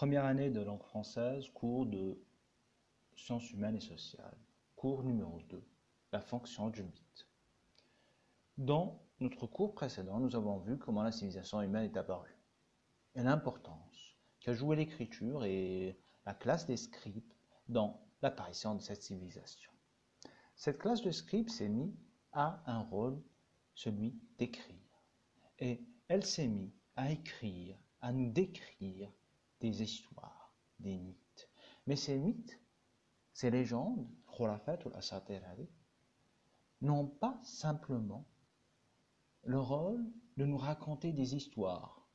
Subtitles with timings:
[0.00, 2.18] Première année de langue française, cours de
[3.16, 4.38] sciences humaines et sociales.
[4.74, 5.62] Cours numéro 2,
[6.12, 7.28] la fonction du mythe.
[8.56, 12.34] Dans notre cours précédent, nous avons vu comment la civilisation humaine est apparue
[13.14, 17.34] et l'importance qu'a joué l'écriture et la classe des scribes
[17.68, 19.70] dans l'apparition de cette civilisation.
[20.56, 21.92] Cette classe de scribes s'est mise
[22.32, 23.20] à un rôle,
[23.74, 25.02] celui d'écrire.
[25.58, 29.12] Et elle s'est mise à écrire, à nous décrire
[29.60, 31.50] des histoires, des mythes.
[31.86, 32.60] Mais ces mythes,
[33.32, 34.08] ces légendes,
[36.80, 38.26] n'ont pas simplement
[39.44, 42.08] le rôle de nous raconter des histoires.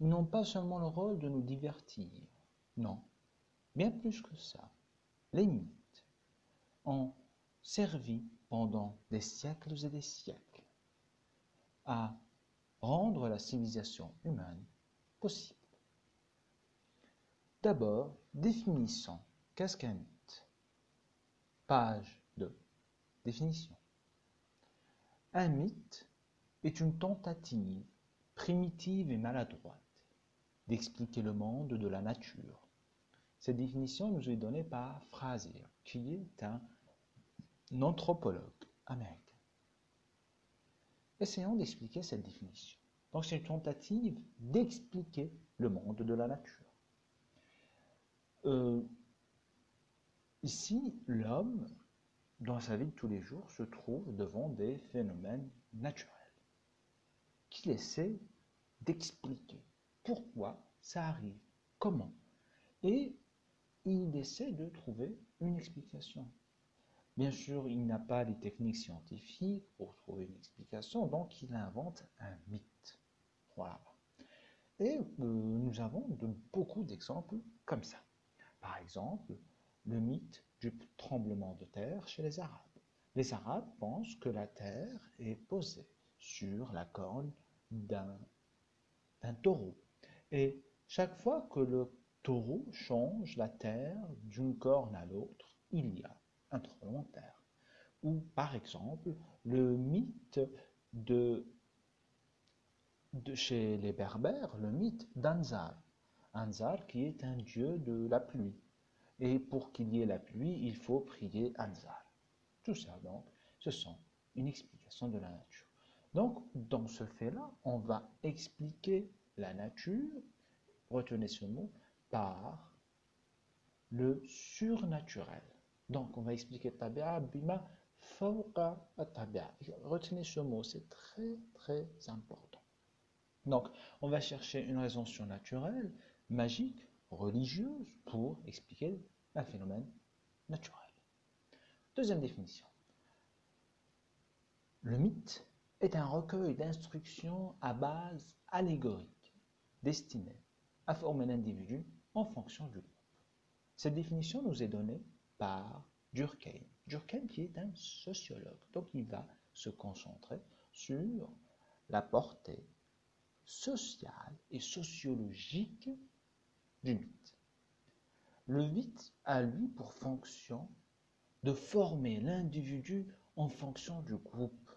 [0.00, 2.22] Ils n'ont pas seulement le rôle de nous divertir.
[2.76, 3.02] Non,
[3.74, 4.72] bien plus que ça.
[5.32, 6.06] Les mythes
[6.84, 7.12] ont
[7.62, 10.64] servi pendant des siècles et des siècles
[11.84, 12.16] à
[12.80, 14.64] rendre la civilisation humaine
[15.20, 15.58] possible.
[17.60, 19.18] D'abord, définissons
[19.56, 20.46] qu'est-ce qu'un mythe.
[21.66, 22.56] Page 2.
[23.24, 23.76] Définition.
[25.32, 26.08] Un mythe
[26.62, 27.84] est une tentative
[28.36, 29.82] primitive et maladroite
[30.68, 32.68] d'expliquer le monde de la nature.
[33.40, 36.60] Cette définition nous est donnée par Fraser, qui est un
[37.80, 39.16] anthropologue américain.
[41.18, 42.78] Essayons d'expliquer cette définition.
[43.12, 46.67] Donc c'est une tentative d'expliquer le monde de la nature.
[48.48, 48.82] Euh,
[50.42, 51.68] ici, l'homme,
[52.40, 56.14] dans sa vie de tous les jours, se trouve devant des phénomènes naturels
[57.50, 58.18] qu'il essaie
[58.80, 59.62] d'expliquer
[60.02, 61.38] pourquoi ça arrive,
[61.78, 62.14] comment?
[62.82, 63.14] Et
[63.84, 66.26] il essaie de trouver une explication.
[67.18, 72.06] Bien sûr, il n'a pas les techniques scientifiques pour trouver une explication, donc il invente
[72.20, 72.98] un mythe.
[73.56, 73.78] Voilà.
[74.80, 77.36] Et euh, nous avons de, beaucoup d'exemples
[77.66, 77.98] comme ça.
[78.60, 79.36] Par exemple,
[79.84, 82.60] le mythe du tremblement de terre chez les Arabes.
[83.14, 85.88] Les Arabes pensent que la terre est posée
[86.18, 87.32] sur la corne
[87.70, 88.18] d'un
[89.42, 89.76] taureau.
[90.30, 91.90] Et chaque fois que le
[92.22, 96.60] taureau change la terre d'une corne à l'autre, il y a un
[97.12, 97.42] terre.
[98.02, 100.40] Ou par exemple, le mythe
[100.92, 101.46] de,
[103.12, 105.82] de chez les Berbères, le mythe d'Anzar.
[106.32, 108.56] Anzar qui est un dieu de la pluie.
[109.20, 112.12] Et pour qu'il y ait la pluie, il faut prier Anzar.
[112.62, 113.24] Tout ça, donc,
[113.58, 113.98] ce sont
[114.34, 115.66] une explication de la nature.
[116.14, 120.22] Donc, dans ce fait-là, on va expliquer la nature,
[120.90, 121.70] retenez ce mot,
[122.10, 122.72] par
[123.90, 125.42] le surnaturel.
[125.88, 129.50] Donc, on va expliquer tabia bima fawqa tabia.
[129.84, 132.60] Retenez ce mot, c'est très très important.
[133.46, 133.68] Donc,
[134.02, 135.92] on va chercher une raison surnaturelle,
[136.30, 139.02] magique, religieuse, pour expliquer
[139.34, 139.90] un phénomène
[140.48, 140.88] naturel.
[141.96, 142.66] Deuxième définition.
[144.82, 145.46] Le mythe
[145.80, 149.34] est un recueil d'instructions à base allégorique
[149.82, 150.40] destiné
[150.86, 151.84] à former l'individu
[152.14, 152.92] en fonction du groupe.
[153.76, 155.02] Cette définition nous est donnée
[155.38, 156.64] par Durkheim.
[156.86, 160.40] Durkheim qui est un sociologue, donc il va se concentrer
[160.70, 161.32] sur
[161.88, 162.66] la portée
[163.44, 165.88] sociale et sociologique
[166.83, 167.37] du mythe.
[168.47, 170.69] Le mythe a lui pour fonction
[171.43, 174.71] de former l'individu en fonction du groupe.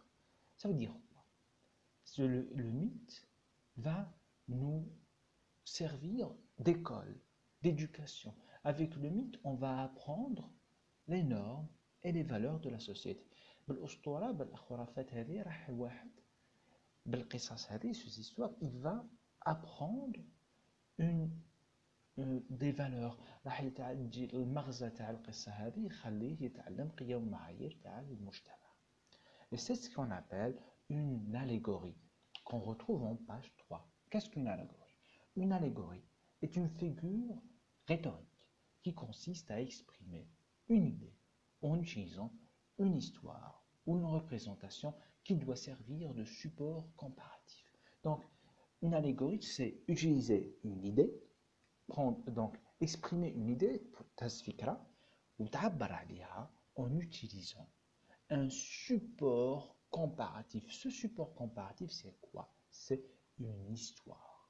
[0.57, 1.25] Ça veut dire quoi
[2.19, 3.29] le, le mythe
[3.77, 4.13] va
[4.49, 4.89] nous
[5.65, 7.21] servir d'école,
[7.63, 8.35] d'éducation.
[8.65, 10.51] Avec le mythe, on va apprendre
[11.09, 11.69] les normes
[12.03, 13.27] et les valeurs de la société.
[13.69, 16.11] بالأسطورة بالخرافات هذه راح واحد
[17.07, 19.05] بالقصص هذه ces histoires il va
[19.41, 20.21] apprendre
[20.99, 21.31] une
[22.51, 28.57] des valeurs راح يتعجي المغزى تاع القصة هذه يخليه يتعلم قيم ومعايير تاع المجتمع
[29.55, 30.57] et c'est ce qu'on appelle
[30.89, 31.99] une allégorie
[32.45, 34.97] qu'on retrouve en page 3 qu'est-ce qu'une allégorie
[35.37, 36.05] une allégorie
[36.43, 37.43] est une figure
[37.87, 38.49] rhétorique
[38.83, 40.29] qui consiste à exprimer
[40.69, 41.17] une idée
[41.63, 42.33] en utilisant
[42.79, 44.95] une histoire ou une représentation
[45.25, 47.73] qui doit servir de support comparatif.
[48.05, 48.25] Donc,
[48.83, 51.13] une allégorie, c'est utiliser une idée,
[52.28, 53.84] donc exprimer une idée,
[55.40, 55.48] ou
[56.76, 57.70] en utilisant
[58.30, 60.72] un support comparatif.
[60.72, 62.54] Ce support comparatif, c'est quoi?
[62.70, 63.04] C'est
[63.40, 64.50] une histoire.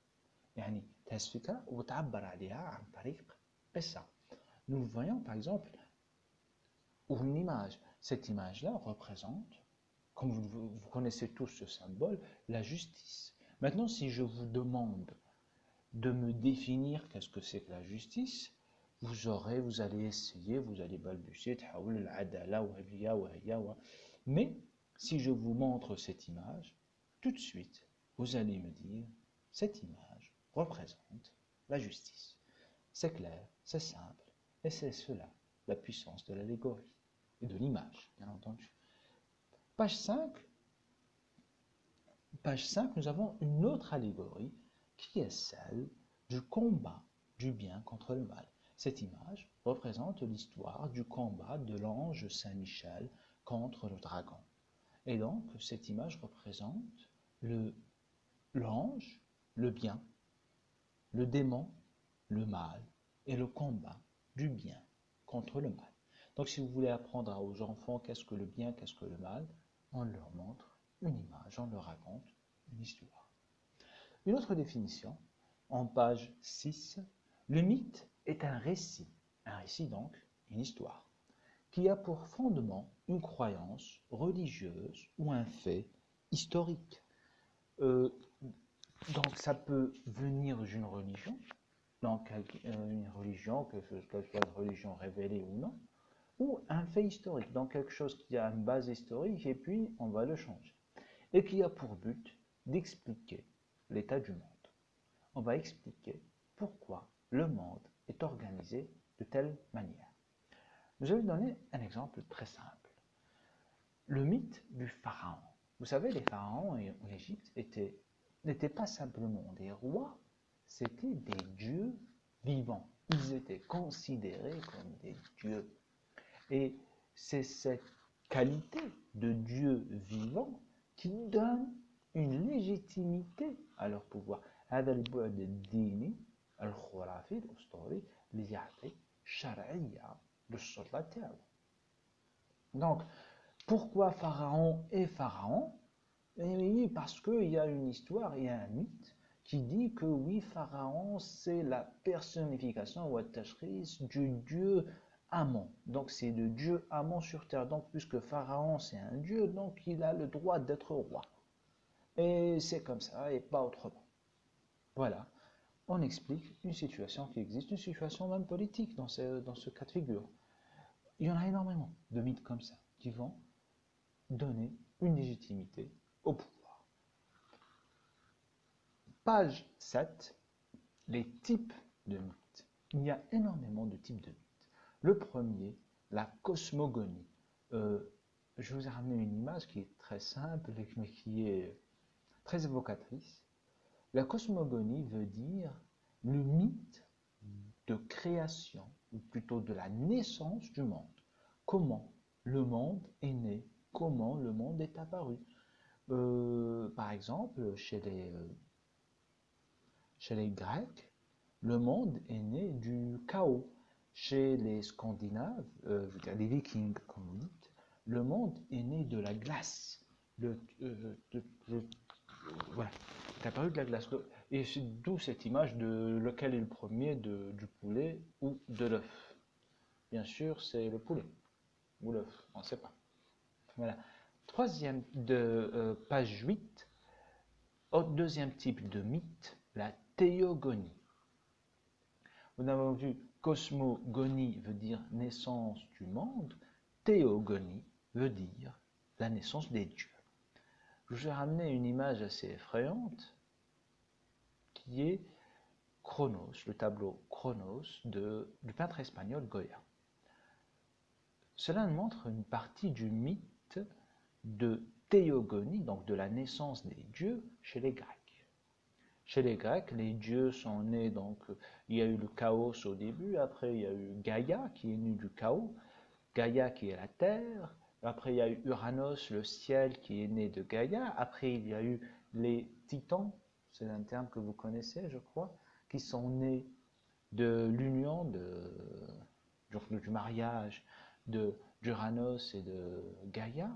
[4.68, 5.72] Nous voyons par exemple
[7.10, 7.80] une image.
[8.00, 9.64] Cette image-là représente,
[10.14, 13.36] comme vous, connaissez tous ce symbole, la justice.
[13.62, 15.12] Maintenant, si je vous demande
[15.94, 18.54] de me définir qu'est-ce que c'est que la justice,
[19.02, 21.58] vous aurez, vous allez essayer, vous allez balbutier,
[24.26, 24.56] mais
[24.96, 26.76] si je vous montre cette image,
[27.20, 27.84] tout de suite,
[28.18, 29.08] vous allez me dire,
[29.52, 31.34] cette image représente
[31.70, 32.38] la justice.
[32.94, 34.32] C'est clair, c'est simple,
[34.64, 35.34] et c'est cela,
[35.68, 36.90] la puissance de l'allégorie
[37.42, 38.72] et de l'image, bien entendu.
[39.76, 40.32] Page 5,
[42.44, 44.54] page 5, nous avons une autre allégorie
[45.02, 45.90] qui est celle
[46.30, 47.04] du combat
[47.40, 48.48] du bien contre le mal.
[48.76, 53.10] Cette image représente l'histoire du combat de l'ange Saint-Michel
[53.44, 54.38] contre le dragon.
[55.08, 57.10] Et donc, cette image représente
[58.54, 59.20] l'ange,
[59.56, 60.02] le bien,
[61.14, 61.72] le démon,
[62.28, 62.86] le mal,
[63.26, 64.00] et le combat
[64.36, 64.80] du bien
[65.26, 65.94] contre le mal.
[66.36, 69.48] Donc si vous voulez apprendre aux enfants qu'est-ce que le bien, qu'est-ce que le mal,
[69.92, 72.36] on leur montre une image, on leur raconte
[72.72, 73.21] une histoire.
[74.28, 75.18] Une autre définition,
[75.70, 77.00] en page 6,
[77.48, 79.12] le mythe est un récit,
[79.46, 80.16] un récit donc,
[80.52, 81.10] une histoire,
[81.72, 85.90] qui a pour fondement une croyance religieuse ou un fait
[86.32, 87.02] historique.
[87.80, 88.10] Euh,
[89.16, 91.40] donc ça peut venir d'une religion,
[92.04, 95.80] dans euh, une religion, que ce soit une religion révélée ou non,
[96.38, 100.10] ou un fait historique, dans quelque chose qui a une base historique et puis on
[100.10, 100.76] va le changer.
[101.34, 102.38] Et qui a pour but
[102.68, 103.48] d'expliquer
[103.92, 104.42] l'état du monde.
[105.36, 106.22] On va expliquer
[106.56, 108.90] pourquoi le monde est organisé
[109.20, 110.12] de telle manière.
[111.00, 112.90] Je vais vous donner un exemple très simple.
[114.08, 115.42] Le mythe du pharaon.
[115.80, 117.52] Vous savez, les pharaons en Égypte
[118.44, 120.20] n'étaient pas simplement des rois,
[120.68, 121.98] c'étaient des dieux
[122.44, 122.90] vivants.
[123.10, 125.76] Ils étaient considérés comme des dieux.
[126.50, 126.76] Et
[127.16, 127.94] c'est cette
[128.30, 128.80] qualité
[129.16, 130.62] de dieu vivant
[130.96, 131.74] qui donne
[132.14, 134.42] une légitimité à leur pouvoir.
[142.74, 143.02] Donc,
[143.68, 145.74] pourquoi Pharaon est Pharaon?
[146.38, 150.06] Eh Parce qu'il y a une histoire, il y a un mythe qui dit que
[150.06, 154.86] oui, Pharaon, c'est la personnification ou du dieu
[155.32, 155.70] Amon.
[155.86, 157.66] Donc c'est le dieu Amon sur terre.
[157.68, 161.22] Donc puisque Pharaon c'est un dieu, donc il a le droit d'être roi.
[162.22, 164.06] Et c'est comme ça et pas autrement.
[164.96, 165.28] Voilà.
[165.88, 170.30] On explique une situation qui existe, une situation même politique dans ce, cas de figure.
[171.20, 173.34] Il y en a énormément de mythes comme ça qui vont
[174.30, 174.72] donner
[175.02, 175.92] une légitimité
[176.24, 176.86] au pouvoir.
[179.24, 180.36] Page 7,
[181.08, 181.74] les types
[182.06, 182.68] de mythes.
[182.94, 184.68] Il y a énormément de types de mythes.
[185.02, 185.76] Le premier,
[186.12, 187.28] la cosmogonie.
[187.74, 188.14] Euh,
[188.60, 191.82] je vous ai ramené une image qui est très simple, mais qui est
[192.52, 193.46] très évocatrice.
[194.14, 195.72] La cosmogonie veut dire
[196.22, 197.02] le mythe
[197.88, 201.16] de création, ou plutôt de la naissance du monde.
[201.66, 202.14] Comment
[202.44, 205.38] le monde est né, comment le monde est apparu.
[206.10, 208.50] Euh, par exemple, chez les euh,
[210.18, 211.10] chez les Grecs,
[211.62, 213.74] le monde est né du chaos.
[214.12, 217.50] Chez les Scandinaves, euh, les Vikings, comme vous
[218.04, 220.06] le monde est né de la glace.
[222.74, 222.92] Voilà,
[223.40, 224.10] c'est apparu de la glace.
[224.52, 228.86] Et c'est d'où cette image de lequel est le premier de, du poulet ou de
[228.86, 229.36] l'œuf?
[230.12, 231.26] Bien sûr, c'est le poulet
[232.02, 232.92] ou l'œuf, on ne sait pas.
[233.78, 233.98] Voilà.
[234.48, 236.90] Troisième de euh, page 8,
[238.16, 240.92] deuxième type de mythe, la théogonie.
[242.58, 246.58] Nous avons vu cosmogonie veut dire naissance du monde,
[247.04, 248.80] théogonie veut dire
[249.20, 250.11] la naissance des dieux.
[251.12, 253.36] Je vous ai ramené une image assez effrayante
[254.74, 255.22] qui est
[256.04, 259.82] Chronos, le tableau Chronos de, du peintre espagnol Goya.
[261.58, 263.80] Cela montre une partie du mythe
[264.46, 268.48] de théogonie, donc de la naissance des dieux chez les Grecs.
[269.26, 271.44] Chez les Grecs, les dieux sont nés, donc
[271.90, 274.94] il y a eu le chaos au début, après il y a eu Gaïa qui
[274.94, 275.76] est né du chaos,
[276.34, 280.28] Gaïa qui est la terre, après il y a eu Uranos, le ciel qui est
[280.28, 282.00] né de Gaïa, après il y a eu
[282.34, 283.32] les titans,
[283.72, 285.58] c'est un terme que vous connaissez je crois,
[285.90, 286.68] qui sont nés
[287.32, 290.84] de l'union, du mariage
[291.28, 293.70] de d'Uranos et de Gaïa.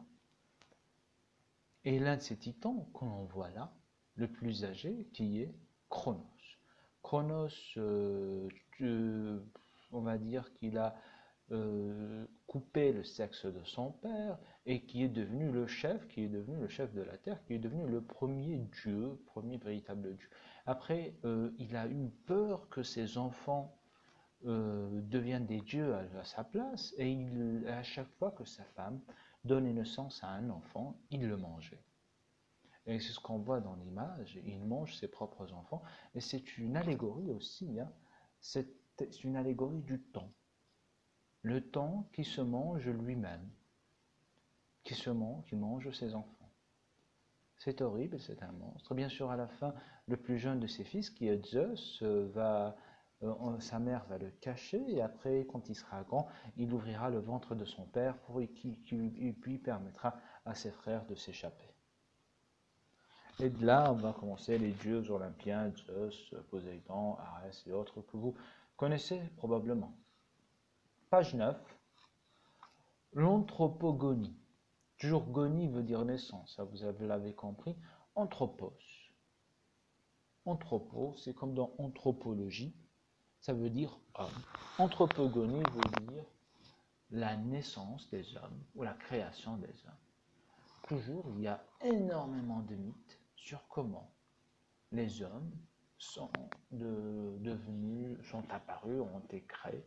[1.85, 3.73] Et l'un de ces titans qu'on voit là,
[4.15, 5.53] le plus âgé, qui est
[5.89, 6.21] Chronos.
[7.03, 8.49] Chronos, euh,
[9.91, 10.95] on va dire qu'il a
[11.51, 16.29] euh, coupé le sexe de son père et qui est devenu le chef, qui est
[16.29, 20.29] devenu le chef de la terre, qui est devenu le premier dieu, premier véritable dieu.
[20.65, 23.77] Après, euh, il a eu peur que ses enfants
[24.45, 28.99] euh, deviennent des dieux à, sa place, et il, à chaque fois que sa femme
[29.43, 31.83] donnait naissance à un enfant, il le mangeait.
[32.87, 35.83] Et c'est ce qu'on voit dans l'image, il mange ses propres enfants,
[36.15, 37.91] et c'est une allégorie aussi, hein.
[38.39, 38.67] c'est
[39.23, 40.31] une allégorie du temps.
[41.45, 43.47] Le temps qui se mange lui-même,
[44.83, 46.49] qui se mange, qui mange ses enfants.
[47.57, 48.95] C'est horrible, c'est un monstre.
[48.95, 49.75] Bien sûr, à la fin,
[50.07, 52.75] le plus jeune de ses fils, qui est Zeus, euh, va,
[53.21, 57.19] euh, sa mère va le cacher, et après, quand il sera grand, il ouvrira le
[57.19, 61.69] ventre de son père pour qui, lui permettra à ses frères de s'échapper.
[63.37, 68.17] Et de là, on va commencer les dieux olympiens, Zeus, Poséidon, Arès et autres que
[68.17, 68.33] vous
[68.75, 69.93] connaissez probablement.
[71.09, 71.55] Page 9.
[73.13, 74.35] L'anthropogonie.
[74.97, 77.75] Toujours gonie veut dire naissance, vous l'avez compris.
[78.15, 78.73] Anthropos.
[80.45, 82.75] Anthropo, c'est comme dans anthropologie,
[83.39, 84.41] ça veut dire homme.
[84.79, 86.25] Anthropogonie veut dire
[87.11, 89.93] la naissance des hommes ou la création des hommes.
[90.87, 94.11] Toujours, il y a énormément de mythes sur comment
[94.91, 95.51] les hommes
[95.97, 96.31] sont
[96.71, 99.85] devenus, sont apparus, ont été créés.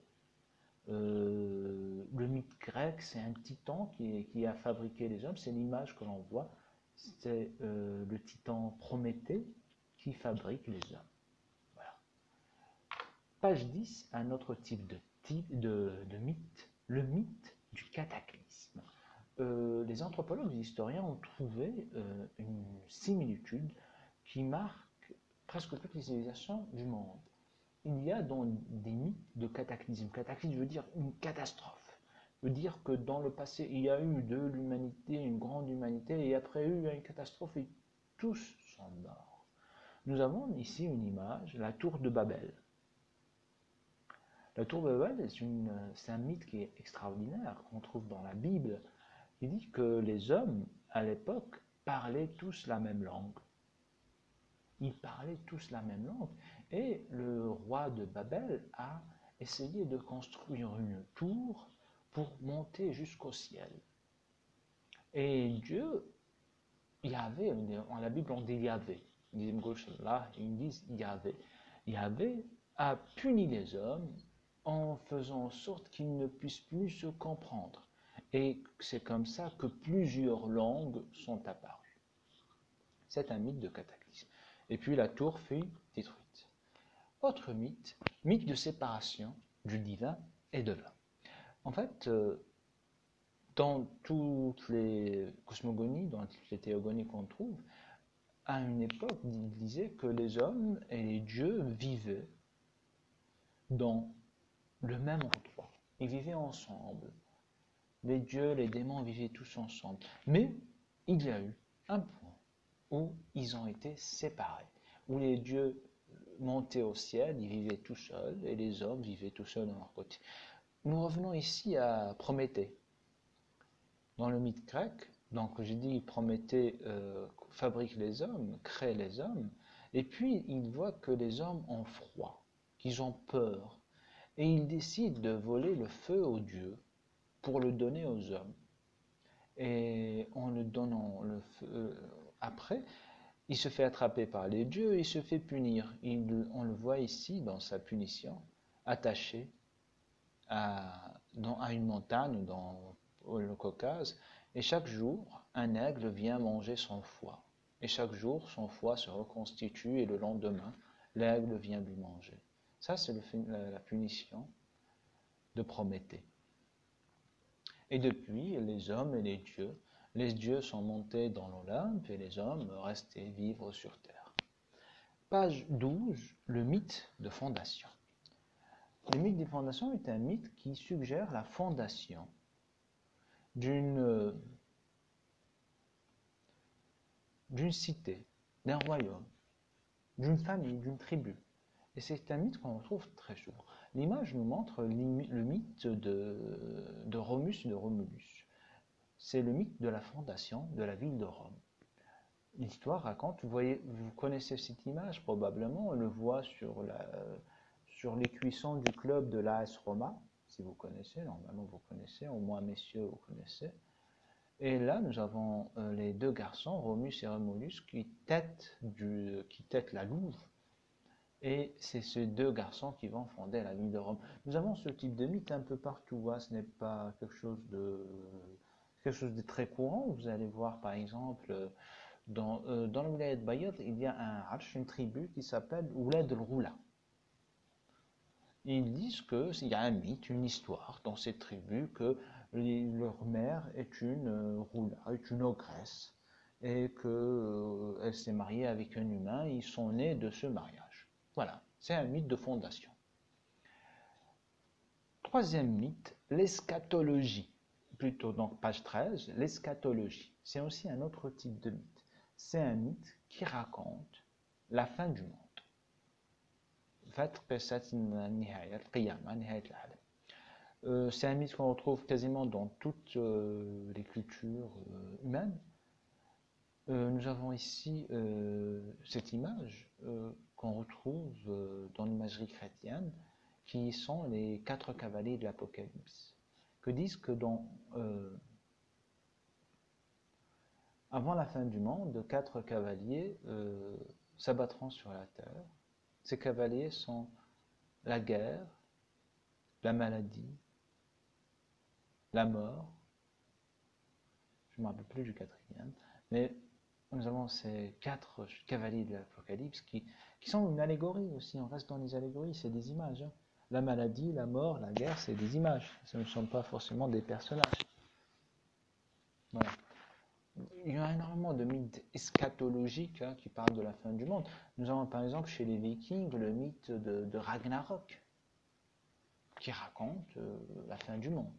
[0.91, 5.37] Euh, le mythe grec, c'est un titan qui, a fabriqué les hommes.
[5.37, 6.51] C'est l'image que l'on voit.
[6.95, 9.47] C'est euh, le titan Prométhée
[9.97, 11.01] qui fabrique les hommes.
[13.41, 14.87] Page 10, un autre type
[15.31, 18.83] de, mythe, le mythe du cataclysme.
[19.39, 21.73] Euh, les anthropologues et historiens ont trouvé
[22.39, 23.73] une similitude
[24.25, 25.15] qui marque
[25.47, 27.28] presque toutes les civilisations du monde.
[27.85, 30.11] Il y a dans des mythes de cataclysme.
[30.11, 31.99] Cataclysme veut dire une catastrophe.
[32.43, 36.29] Veut dire que dans le passé, il y a eu de l'humanité, une grande humanité,
[36.29, 37.69] et après il y a eu une catastrophe et
[38.17, 39.47] tous sont morts.
[40.07, 42.55] Nous avons ici une image, la tour de Babel.
[44.57, 45.29] La tour de Babel,
[45.95, 48.83] c'est un mythe qui est extraordinaire, qu'on trouve dans la Bible,
[49.41, 53.39] il dit que les hommes, à l'époque, parlaient tous la même langue.
[54.81, 56.31] Ils parlaient tous la même langue.
[56.71, 59.03] Et le roi de Babel a
[59.41, 61.71] essayé de construire une tour
[62.13, 63.71] pour monter jusqu'au ciel.
[65.15, 66.13] Et Dieu,
[67.03, 67.53] Yahvé,
[67.89, 71.37] en la Bible on dit Yahvé, ils disent Yahvé.
[71.87, 72.45] Yahvé
[72.77, 74.15] a puni les hommes
[74.65, 77.87] en faisant en sorte qu'ils ne puissent plus se comprendre.
[78.33, 81.99] Et c'est comme ça que plusieurs langues sont apparues.
[83.09, 84.29] C'est un mythe de cataclysme.
[84.69, 86.28] Et puis la tour fut détruite.
[87.21, 89.35] Autre mythe, mythe de séparation
[89.65, 90.19] du divin
[90.53, 90.85] et de l'homme.
[91.65, 92.37] En fait, euh,
[93.57, 97.59] dans toutes les cosmogonies, dans toutes les théogonies qu'on trouve,
[98.47, 102.29] à une époque, il disait que les hommes et les dieux vivaient
[103.69, 104.15] dans
[104.81, 105.71] le même endroit.
[106.01, 107.13] Ils vivaient ensemble
[108.05, 109.99] les dieux, les démons vivaient tous ensemble.
[110.27, 110.55] Mais
[111.07, 111.55] il y a eu
[111.89, 112.37] un point
[112.91, 114.65] où ils ont été séparés,
[115.09, 115.83] où les dieux
[116.41, 119.93] montaient au ciel, ils vivaient tout seuls, et les hommes vivaient tout seuls de leur
[119.95, 120.19] côté.
[120.85, 122.77] Nous revenons ici à Prométhée.
[124.17, 124.93] Dans le mythe grec,
[125.33, 129.51] donc j'ai dit Prométhée euh, fabrique les hommes, crée les hommes,
[129.93, 132.47] et puis il voit que les hommes ont froid,
[132.79, 133.81] qu'ils ont peur,
[134.37, 136.79] et il décide de voler le feu aux dieux
[137.43, 138.55] pour le donner aux hommes.
[139.57, 141.95] Et en le donnant le feu, euh,
[142.41, 142.85] après,
[143.49, 145.95] il se fait attraper par les dieux et il se fait punir.
[146.03, 148.41] on le voit ici dans sa punition,
[148.85, 149.51] attaché
[150.49, 151.21] à,
[151.61, 154.19] à une montagne dans le Caucase.
[154.55, 157.43] Et chaque jour, un aigle vient manger son foie.
[157.81, 160.75] Et chaque jour, son foie se reconstitue et le lendemain,
[161.15, 162.39] l'aigle vient lui manger.
[162.81, 164.49] Ça, c'est la punition
[165.55, 166.25] de Prométhée.
[167.91, 169.79] Et depuis, les hommes et les dieux,
[170.15, 174.35] les dieux sont montés dans l'Olympe et les hommes restés vivre sur terre.
[175.31, 177.89] Page 12, le mythe de fondation.
[179.13, 182.27] Le mythe de fondation est un mythe qui suggère la fondation
[183.57, 184.35] d'une
[187.51, 188.27] d'une cité,
[188.67, 189.25] d'un royaume,
[190.19, 191.35] d'une famille, d'une tribu.
[191.97, 193.65] Et c'est un mythe qu'on retrouve très souvent.
[193.95, 198.38] L'image nous montre le mythe de, de Romus et de Romulus.
[199.19, 201.59] C'est le mythe de la fondation de la ville de Rome.
[202.57, 208.77] L'histoire raconte, vous, voyez, vous connaissez cette image probablement, on le voit sur, les cuissons
[208.77, 213.21] du club de l'AS Roma, si vous connaissez, normalement vous connaissez, au moins messieurs vous
[213.27, 213.71] connaissez.
[214.61, 219.65] Et là, nous avons euh, les deux garçons, Romus et Romulus, qui têtent, du, qui
[219.93, 220.37] la louve
[221.43, 224.19] Et c'est ces deux garçons qui vont fonder la ville de Rome.
[224.47, 226.31] Nous avons ce type de mythe un peu partout.
[226.33, 226.41] Hein.
[226.41, 228.05] Ce n'est pas quelque chose de
[229.09, 230.15] quelque chose de très courant.
[230.19, 231.71] Vous allez voir par exemple
[232.27, 236.77] dans, euh, dans le Wilayat il y a un une tribu qui s'appelle Oulad al-Roula.
[238.67, 242.19] Ils disent qu'il y a un mythe, une histoire dans cette tribu que
[242.53, 246.15] leur mère est une euh, roula, est une ogresse,
[246.61, 251.09] et qu'elle euh, s'est mariée avec un humain, ils sont nés de ce mariage.
[251.35, 252.91] Voilà, c'est un mythe de fondation.
[255.23, 257.58] Troisième mythe, l'eschatologie.
[257.99, 260.33] Plutôt, donc page 13, l'eschatologie.
[260.45, 262.05] C'est aussi un autre type de mythe.
[262.37, 264.25] C'est un mythe qui raconte
[264.71, 265.33] la fin du monde.
[270.85, 275.59] Euh, c'est un mythe qu'on retrouve quasiment dans toutes euh, les cultures euh, humaines.
[276.87, 278.07] nous avons ici
[279.05, 279.91] cette image
[280.57, 281.37] qu'on retrouve
[281.97, 283.13] dans l'imagerie chrétienne,
[283.67, 286.38] qui sont les quatre cavaliers de l'Apocalypse,
[286.91, 287.67] disent que dans
[291.11, 293.39] avant la fin du monde, quatre cavaliers
[294.37, 295.65] s'abattront sur la terre.
[296.23, 297.29] Ces cavaliers sont
[298.05, 298.67] la guerre,
[299.83, 300.55] la maladie,
[302.33, 302.93] la mort,
[304.73, 305.93] je ne me rappelle plus du quatrième,
[306.31, 306.55] mais
[307.13, 310.05] nous avons ces quatre cavaliers de l'Apocalypse qui,
[310.41, 313.23] qui sont une allégorie aussi, on reste dans les allégories, c'est des images.
[313.23, 313.33] Hein.
[313.71, 317.21] La maladie, la mort, la guerre, c'est des images, ce ne sont pas forcément des
[317.21, 317.85] personnages.
[320.85, 324.49] Il y a énormément de mythes eschatologiques hein, qui parlent de la fin du monde.
[324.79, 328.23] Nous avons par exemple chez les Vikings le mythe de, Ragnarok,
[329.61, 330.59] qui raconte euh,
[330.89, 331.53] la fin du monde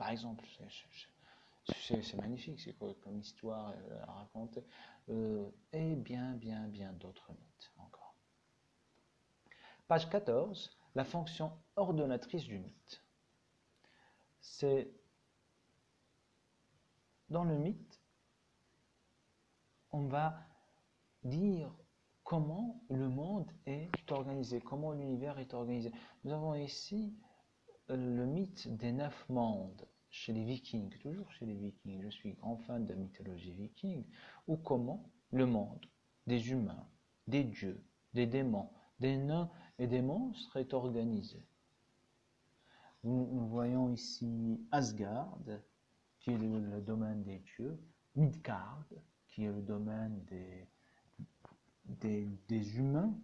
[0.00, 0.44] par exemple.
[1.66, 4.64] C'est magnifique, c'est comme histoire euh, à raconter.
[5.10, 8.14] Euh, et bien, bien, bien d'autres mythes encore.
[9.86, 13.04] Page 14, la fonction ordonnatrice du mythe.
[14.40, 14.90] C'est
[17.28, 18.00] dans le mythe,
[19.92, 20.46] on va
[21.22, 21.72] dire
[22.24, 25.92] comment le monde est organisé, comment l'univers est organisé.
[26.24, 27.14] Nous avons ici
[27.88, 32.56] le mythe des neuf mondes chez les vikings, toujours chez les vikings, je suis grand
[32.56, 34.04] fan de mythologie viking,
[34.48, 35.86] ou comment le monde
[36.26, 36.86] des humains,
[37.26, 41.42] des dieux, des démons, des nains et des monstres est organisé.
[43.02, 45.38] Nous, voyons ici Asgard,
[46.18, 47.80] qui est le, domaine des dieux,
[48.14, 48.84] Midgard,
[49.26, 50.68] qui est le domaine des,
[52.46, 53.18] des, humains,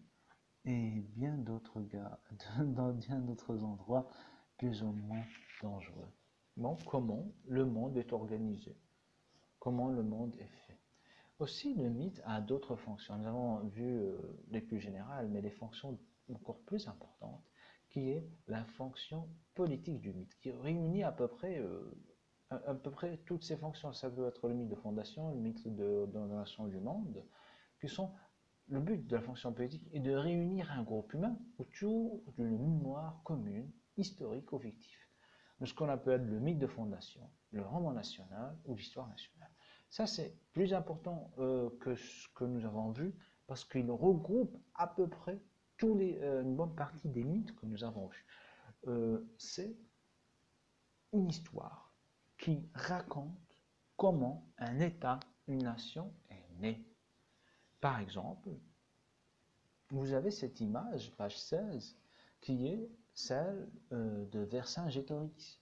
[0.65, 2.19] et bien d'autres gars,
[2.65, 4.09] dans bien d'autres endroits
[4.57, 5.25] plus ou moins
[5.63, 6.09] dangereux.
[6.57, 8.75] Bon, comment le monde est organisé,
[9.59, 10.81] comment le monde est fait?
[11.39, 13.19] Aussi, le mythe a d'autres fonctions.
[13.19, 14.17] Nous avons vu euh,
[14.49, 15.99] les plus générales, mais les fonctions
[16.35, 17.45] encore plus importantes,
[17.91, 21.91] qui est la fonction politique du mythe, qui réunit à peu près, euh,
[22.51, 23.93] à, peu près toutes ces fonctions.
[23.93, 27.25] Ça peut être le mythe de fondation, le mythe de domination du monde,
[27.81, 28.11] qui sont
[28.69, 33.21] le but de la fonction politique est de réunir un groupe humain autour d'une mémoire
[33.23, 35.09] commune historique ou fictif,
[35.61, 39.51] de ce qu'on appelle le mythe de fondation, le roman national ou l'histoire nationale.
[39.89, 43.15] Ça, c'est plus important euh, que ce que nous avons vu
[43.47, 45.41] parce qu'il regroupe à peu près
[45.85, 48.27] euh, une bonne partie des mythes que nous avons vus.
[48.87, 49.77] Euh, c'est
[51.13, 51.95] une histoire
[52.39, 53.57] qui raconte
[53.97, 56.85] comment un État, une nation est né.
[57.81, 58.51] Par exemple,
[59.91, 61.97] vous avez cette image, page 16,
[62.41, 65.61] qui est celle euh, de Vercingétorix.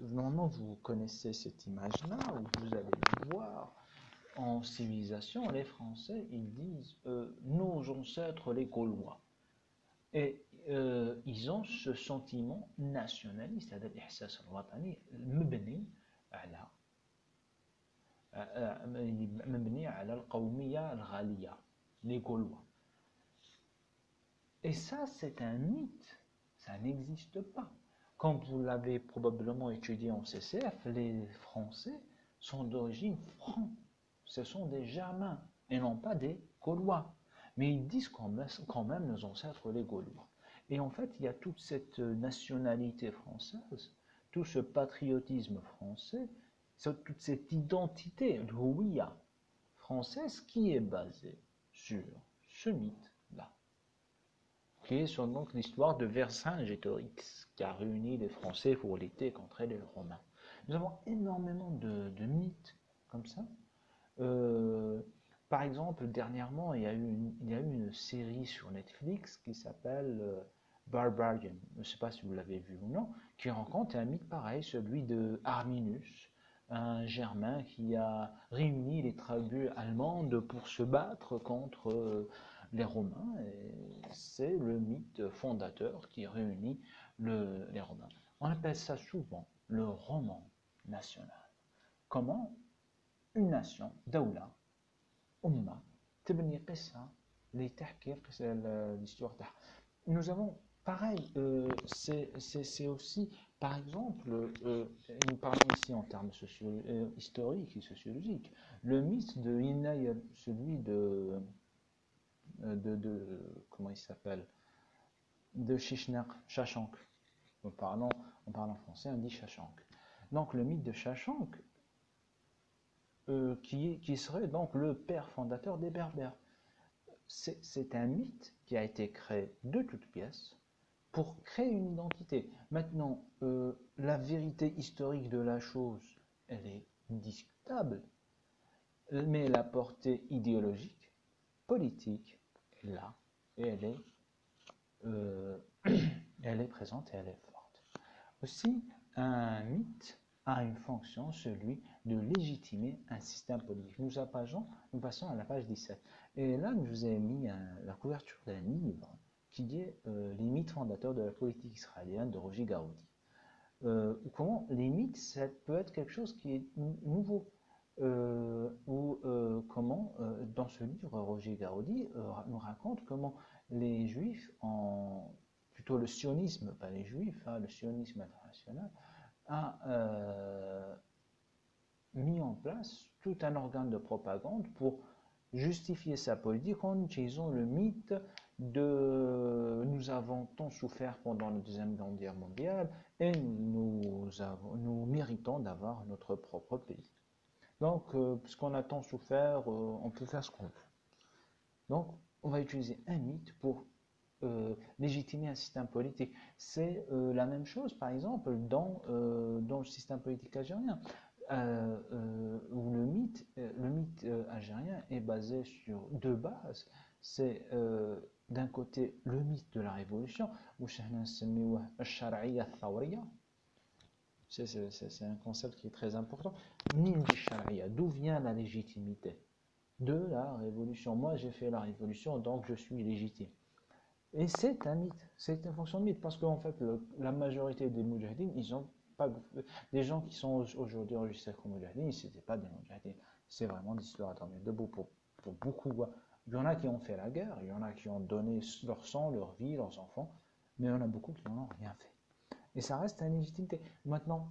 [0.00, 2.90] Normalement, vous connaissez cette image-là, où vous allez
[3.30, 3.81] voir
[4.35, 9.19] en civilisation, les Français, ils disent euh, nos ancêtres les Gaulois.
[10.13, 15.87] Et euh, ils ont ce sentiment nationaliste, c'est-à-dire l'ihsas al-watani, mebni
[16.31, 16.71] ala
[19.47, 21.57] مبني على القومية الغالية
[22.03, 22.63] les Gaulois.
[24.63, 26.17] Et ça, c'est un mythe
[26.67, 27.71] ça n'existe pas.
[28.17, 31.97] Comme vous l'avez probablement étudié en CCF, les Français
[32.39, 33.71] sont d'origine franc.
[34.24, 37.14] ce sont des Germains et non pas des Gaulois.
[37.56, 40.28] Mais ils disent quand même, nos ancêtres les Gaulois.
[40.70, 43.92] Et en fait, il y a toute cette nationalité française,
[44.30, 46.30] tout ce patriotisme français,
[47.04, 49.14] toute cette identité, l'ouïa
[49.76, 51.38] française qui est basée
[51.72, 52.02] sur
[52.48, 53.12] ce mythe
[54.84, 59.62] qui est sur donc l'histoire de Vercingétorix, qui a réuni les Français pour lutter contre
[59.64, 60.20] les Romains.
[60.68, 62.76] Nous avons énormément de, mythes
[63.08, 63.42] comme ça.
[64.20, 65.00] Euh,
[65.48, 70.40] par exemple, dernièrement, il y a eu une, série sur Netflix qui s'appelle euh,
[70.86, 71.52] Barbarian.
[71.74, 74.62] Je ne sais pas si vous l'avez vu ou non, qui rencontre un mythe pareil,
[74.62, 76.30] celui de Arminus,
[76.68, 82.30] un Germain qui a réuni les tribus allemandes pour se battre contre euh,
[82.72, 83.36] les Romains.
[84.10, 86.80] C'est le mythe fondateur qui réunit
[87.18, 88.08] le, les Romains.
[88.40, 90.50] On appelle ça souvent le roman
[90.86, 91.30] national.
[92.08, 92.54] Comment?
[93.35, 94.49] une nation, Daoula,
[95.43, 95.81] Umma,
[96.25, 97.09] تبني قصة
[97.53, 98.15] لتحكي
[98.99, 99.35] l'histoire
[100.07, 104.29] Nous avons pareil, euh, c'est aussi, par exemple,
[104.65, 104.85] euh,
[105.29, 106.31] nous parlons ici en termes
[106.63, 108.49] euh, historiques et sociologiques,
[108.83, 111.41] le mythe de Inayel, celui de,
[112.59, 114.45] de, de, comment il s'appelle,
[115.55, 116.95] de Shishnak, Shashank.
[117.63, 118.09] En parlant,
[118.45, 119.85] en parlant français, on dit Shashank.
[120.31, 121.53] Donc le mythe de Shashank,
[123.28, 126.34] euh, qui, serait donc le père fondateur des Berbères.
[127.28, 130.56] C'est un mythe qui a été créé de toutes pièces
[131.12, 132.50] pour créer une identité.
[132.70, 136.02] Maintenant, euh, la vérité historique de la chose,
[136.48, 138.02] elle est discutable,
[139.12, 141.12] mais la portée idéologique,
[141.66, 142.40] politique,
[142.82, 143.14] est là,
[143.56, 144.00] et elle est,
[145.04, 145.58] euh,
[146.42, 147.84] elle est présente et elle est forte.
[148.42, 148.84] Aussi,
[149.16, 153.98] un mythe a une fonction, celui de légitimer un système politique.
[153.98, 154.10] Nous,
[154.92, 156.02] nous passons à la page 17.
[156.36, 157.46] Et là, je vous ai mis
[157.84, 159.16] la couverture d'un livre
[159.52, 163.06] qui est euh, Les mythes fondateurs de la politique israélienne de Roger Gaudi.
[163.84, 167.48] Euh, comment les mythes, ça peut être quelque chose qui est nouveau.
[168.00, 169.20] Euh, ou
[169.68, 170.14] comment,
[170.54, 172.08] dans ce livre, Roger Gaudi
[172.46, 173.34] nous raconte comment
[173.70, 175.34] les juifs, en,
[175.74, 178.90] plutôt le sionisme, pas les juifs, hein, le sionisme international,
[179.52, 180.94] a euh,
[182.14, 185.00] mis en place tout un organe de propagande pour
[185.52, 188.14] justifier sa politique en utilisant le mythe
[188.58, 195.58] de nous avons tant souffert pendant la Deuxième Guerre mondiale et nous, avons, nous méritons
[195.58, 197.12] d'avoir notre propre pays.
[197.80, 200.86] Donc, euh, puisqu'on a tant souffert, euh, on peut faire ce qu'on veut.
[201.88, 202.08] Donc,
[202.42, 203.86] on va utiliser un mythe pour
[204.44, 206.32] euh, légitimer un système politique.
[206.58, 210.98] C'est euh, la même chose, par exemple, dans, euh, dans le système politique algérien,
[211.50, 216.86] où le mythe, le mythe algérien est basé sur deux bases.
[217.20, 217.66] C'est
[218.48, 220.48] d'un côté le mythe de la révolution,
[224.48, 226.54] c'est un concept qui est très important.
[226.94, 229.38] D'où vient la légitimité
[230.00, 231.16] De la révolution?
[231.16, 233.50] Moi, j'ai fait la révolution, donc je suis légitime.
[234.34, 236.82] Et c'est un mythe, c'est une fonction de mythe, parce qu'en fait,
[237.18, 239.28] la majorité des moudjahidines, ils ont pas.
[239.92, 243.16] Des gens qui sont aujourd'hui enregistrés comme moudjahidines, ce n'étaient pas des moudjahidines.
[243.48, 245.90] C'est vraiment l'histoire à dormir debout pour beaucoup.
[246.46, 248.20] Il y en a qui ont fait la guerre, il y en a qui ont
[248.20, 250.34] donné leur sang, leur vie, leurs enfants,
[250.78, 252.11] mais il y en a beaucoup qui n'en ont rien fait.
[252.74, 253.80] Et ça reste une légitimité.
[254.06, 254.48] Maintenant,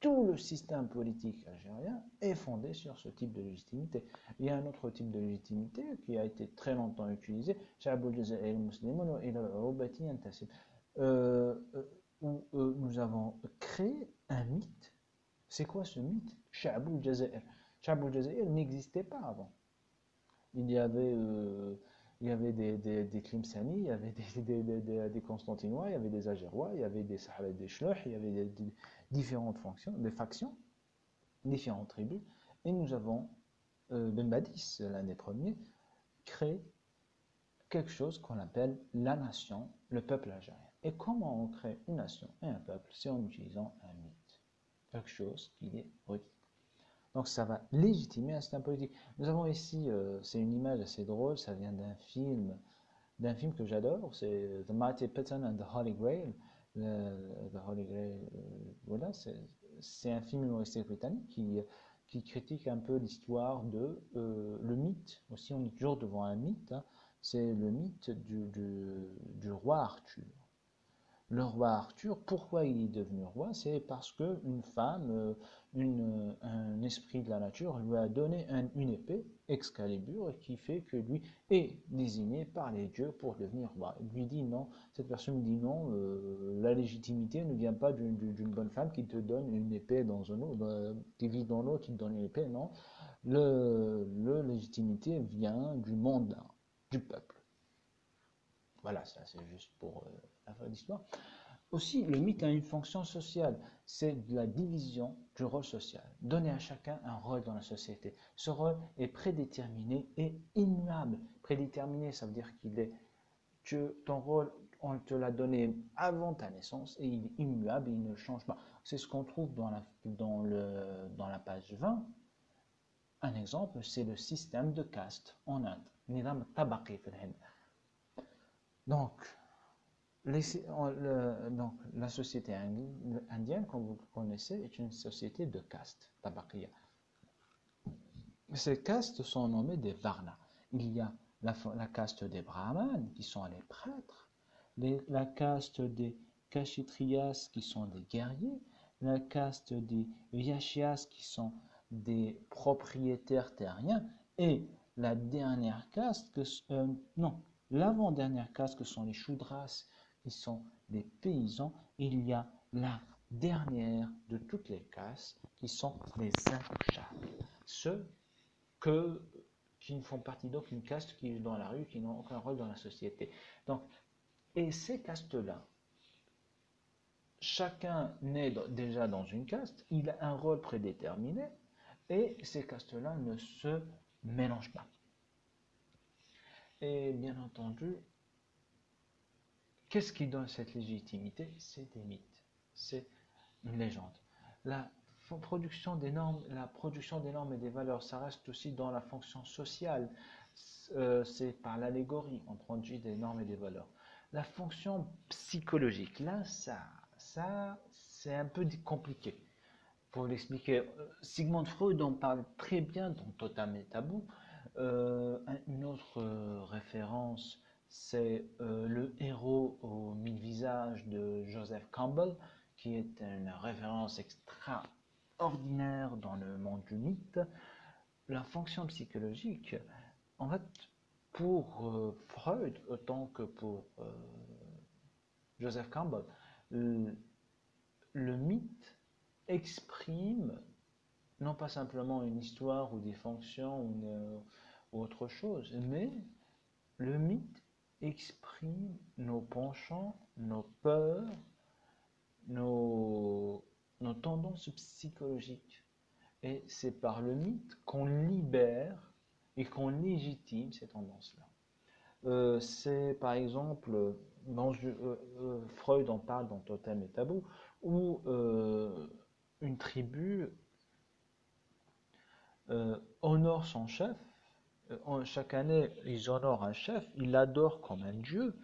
[0.00, 4.04] tout le système politique algérien est fondé sur ce type de légitimité.
[4.38, 7.56] Il y a un autre type de légitimité qui a été très longtemps utilisé,
[10.98, 11.82] euh, euh,
[12.20, 14.92] où euh, nous avons créé un mythe.
[15.48, 16.36] C'est quoi ce mythe?
[16.50, 17.42] Sha'bul Jazair.
[17.80, 19.52] Sha'bul Jazair n'existait pas avant.
[20.52, 21.16] Il y avait
[22.22, 25.92] il y avait des, des, des Tlimsani, il y avait des, des, des, Constantinois, il
[25.92, 28.48] y avait des Agérois, il y avait des Sahaba des Shloch, il y avait
[29.10, 30.56] différentes fonctions, des factions,
[31.44, 32.22] différentes tribus.
[32.64, 33.28] Et nous avons,
[33.90, 35.58] euh, Ben Badis, l'un des premiers,
[36.24, 36.64] créé
[37.68, 40.70] quelque chose qu'on appelle la nation, le peuple algérien.
[40.84, 42.88] Et comment on crée une nation et un peuple?
[42.92, 44.42] C'est en utilisant un mythe,
[44.92, 46.41] quelque chose qui est requis.
[47.14, 48.92] Donc ça va légitimer un système politique.
[49.18, 52.56] Nous avons ici, euh, c'est une image assez drôle, ça vient d'un film,
[53.18, 56.34] d'un film que j'adore, c'est The Mighty Python and the Holy Grail.
[56.74, 59.12] the Holy Grail, euh, voilà,
[59.80, 65.22] c'est un film humoristique britannique qui, critique un peu l'histoire de euh, le mythe.
[65.30, 66.72] Aussi, on est toujours devant un mythe.
[66.72, 66.84] Hein.
[67.20, 68.50] c'est le mythe du,
[69.40, 70.24] du, roi Arthur
[71.32, 73.54] le roi Arthur, pourquoi il est devenu roi?
[73.54, 75.34] C'est parce qu'une femme, euh,
[75.74, 80.96] une, un esprit de la nature, lui a donné une épée, Excalibur, qui fait que
[80.96, 83.96] lui est désigné par les dieux pour devenir roi.
[84.00, 87.92] Il lui dit non, cette personne lui dit non, euh, la légitimité ne vient pas
[87.92, 88.16] d'une
[88.48, 90.58] bonne femme qui te donne une épée dans un eau,
[91.18, 92.70] qui vit dans l'eau, qui te donne une épée, non.
[93.24, 96.36] Le, légitimité vient du monde,
[96.90, 97.40] du peuple.
[98.82, 101.04] Voilà, ça c'est juste pour euh, la fin d'histoire.
[101.72, 106.58] Aussi, le mythe a une fonction sociale, c'est la division du rôle social, donner à
[106.58, 108.14] chacun un rôle dans la société.
[108.36, 111.18] Ce rôle est prédéterminé et immuable.
[111.42, 112.92] Prédéterminé, ça veut dire qu'il est,
[114.04, 118.14] ton rôle, on te l'a donné avant ta naissance et il est immuable, il ne
[118.14, 118.58] change pas.
[118.84, 122.04] C'est ce qu'on trouve dans la, dans, le, dans la page 20.
[123.22, 125.80] Un exemple, c'est le système de caste en Inde.
[128.86, 129.12] Donc,
[130.24, 132.54] donc, la société
[133.30, 136.68] indienne, comme vous connaissez, est une société de castes, tabaqiya.
[138.54, 140.38] Ces castes sont nommées des varnas.
[140.72, 144.30] Il y a la, caste des brahmanes, qui sont les prêtres,
[144.76, 146.16] la caste des
[146.50, 148.62] kashitriyas, qui sont des guerriers,
[149.00, 151.52] la caste des vyashyas, qui sont
[151.90, 154.06] des propriétaires terriens,
[154.38, 159.84] et la dernière caste, que, euh, non, l'avant-dernière caste, que sont les choudras,
[160.22, 165.98] qui sont des paysans, il y a la dernière de toutes les castes qui sont
[166.18, 167.28] les intouchables.
[167.64, 168.08] Ceux
[168.78, 169.22] que,
[169.80, 172.56] qui ne font partie d'aucune caste, qui vivent dans la rue, qui n'ont aucun rôle
[172.56, 173.30] dans la société.
[173.66, 173.82] Donc,
[174.54, 175.66] et ces castes-là,
[177.40, 181.46] chacun naît déjà dans une caste, il a un rôle prédéterminé,
[182.08, 183.80] et ces castes-là ne se
[184.24, 184.86] mélangent pas.
[186.80, 187.96] Et bien entendu,
[189.92, 191.52] Qu'est-ce qui donne cette légitimité?
[191.58, 192.40] C'est des mythes,
[192.72, 193.06] c'est
[193.62, 194.16] une légende.
[194.64, 194.90] La
[195.42, 199.44] production des normes, la production des et des valeurs, ça reste aussi dans la fonction
[199.44, 200.10] sociale.
[200.96, 203.90] Euh, c'est par l'allégorie on produit des normes et des valeurs.
[204.32, 206.78] La fonction psychologique, là, ça,
[207.18, 209.46] ça c'est un peu compliqué.
[210.10, 214.26] Pour l'expliquer, euh, Sigmund Freud en parle très bien dans Totem et Tabou.
[214.78, 216.22] Euh, une autre
[216.70, 222.34] référence c'est euh, le héros aux mille visages de Joseph Campbell,
[222.76, 227.38] qui est une référence extraordinaire dans le monde du mythe.
[228.28, 229.76] La fonction psychologique,
[230.38, 230.62] en fait,
[231.32, 234.04] pour euh, Freud, autant que pour euh,
[235.58, 236.24] Joseph Campbell,
[236.70, 237.14] le,
[238.14, 238.96] mythe
[239.48, 240.58] exprime
[241.40, 244.42] non pas simplement une histoire ou des fonctions ou
[244.92, 246.10] autre chose, mais
[246.96, 247.61] le mythe
[248.02, 251.38] exprime nos penchants, nos peurs,
[252.48, 253.64] nos,
[254.20, 255.84] tendances psychologiques.
[256.42, 259.12] Et c'est par le mythe qu'on libère
[259.56, 261.46] et qu'on légitime ces tendances-là.
[262.24, 264.12] Euh, c'est par exemple, euh,
[264.48, 267.44] euh, Freud en parle dans Totem et Tabou,
[267.82, 268.22] où
[269.60, 270.50] une tribu
[273.22, 274.16] honore son chef
[275.24, 278.54] chaque année, ils honorent un chef, ils l'adorent comme un dieu,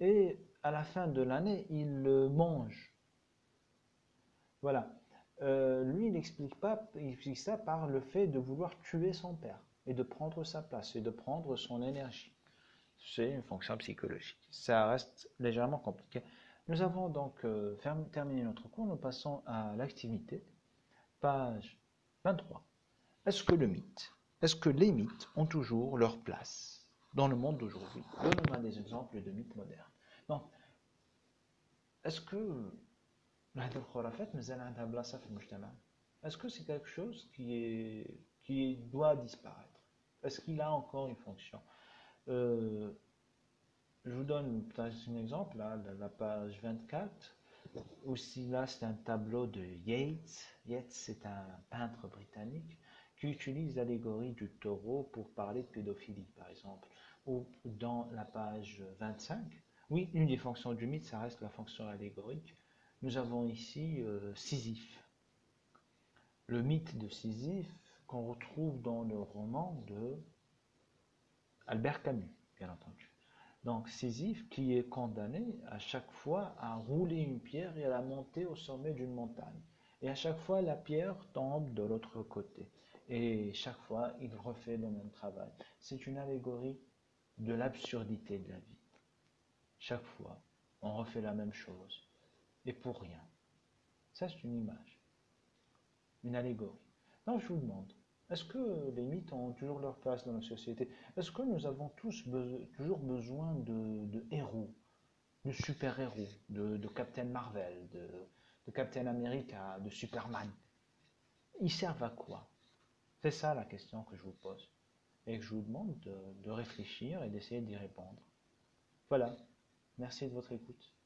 [0.00, 2.94] et à la fin de l'année, ils le mangent.
[4.62, 4.90] Voilà.
[5.42, 6.90] Euh, lui, il explique pas,
[7.36, 11.00] ça par le fait de vouloir tuer son père et de prendre sa place et
[11.00, 12.34] de prendre son énergie.
[13.14, 14.38] C'est une fonction psychologique.
[14.50, 16.22] Ça reste légèrement compliqué.
[16.66, 17.76] Nous avons donc euh,
[18.12, 18.86] terminé notre cours.
[18.86, 20.44] Nous passons à l'activité,
[21.20, 21.78] page
[22.24, 22.62] 23.
[23.24, 27.58] Est-ce que le mythe est-ce que les mythes ont toujours leur place dans le monde
[27.58, 28.02] d'aujourd'hui?
[28.22, 29.90] Donnons-moi des exemples de mythes modernes.
[30.28, 30.42] Donc,
[32.04, 32.72] est-ce que
[36.22, 39.80] est-ce que c'est quelque chose qui, est, qui doit disparaître?
[40.22, 41.60] Est-ce qu'il a encore une fonction?
[42.28, 42.92] Euh,
[44.04, 47.36] Je vous donne un exemple, là, la page 24.
[48.04, 50.44] Aussi là, c'est un tableau de Yeats.
[50.66, 52.78] Yeats, c'est un peintre britannique
[53.18, 56.88] qui utilise l'allégorie du taureau pour parler de pédophilie, par exemple,
[57.26, 59.44] ou dans la page 25.
[59.90, 62.54] Oui, une des fonctions du mythe, ça reste la fonction allégorique.
[63.02, 65.02] Nous avons ici euh, Sisyphe.
[66.46, 67.72] Le mythe de Sisyphe
[68.06, 70.16] qu'on retrouve dans le roman de
[71.66, 73.12] Albert Camus, bien entendu.
[73.64, 78.00] Donc Sisyphe qui est condamné à chaque fois à rouler une pierre et à la
[78.00, 79.60] monter au sommet d'une montagne.
[80.00, 82.70] Et à chaque fois, la pierre tombe de l'autre côté.
[83.08, 85.50] Et chaque fois, il refait le même travail.
[85.80, 86.78] C'est une allégorie
[87.38, 88.78] de l'absurdité de la vie.
[89.78, 90.42] Chaque fois,
[90.82, 92.06] on refait la même chose.
[92.66, 93.22] Et pour rien.
[94.12, 95.00] Ça, c'est une image.
[96.24, 96.78] Une allégorie.
[97.26, 97.92] Donc, je vous demande,
[98.28, 100.90] est-ce que les mythes ont toujours leur place dans la société?
[101.16, 102.24] Est-ce que nous avons tous
[102.76, 104.74] toujours besoin de, héros,
[105.46, 110.50] de super-héros, de, Captain Marvel, de Captain America, de Superman?
[111.60, 112.50] Ils servent à quoi?
[113.22, 114.70] C'est ça la question que je vous pose
[115.26, 118.22] et que je vous demande de, réfléchir et d'essayer d'y répondre.
[119.08, 119.36] Voilà,
[119.98, 120.97] merci de votre écoute.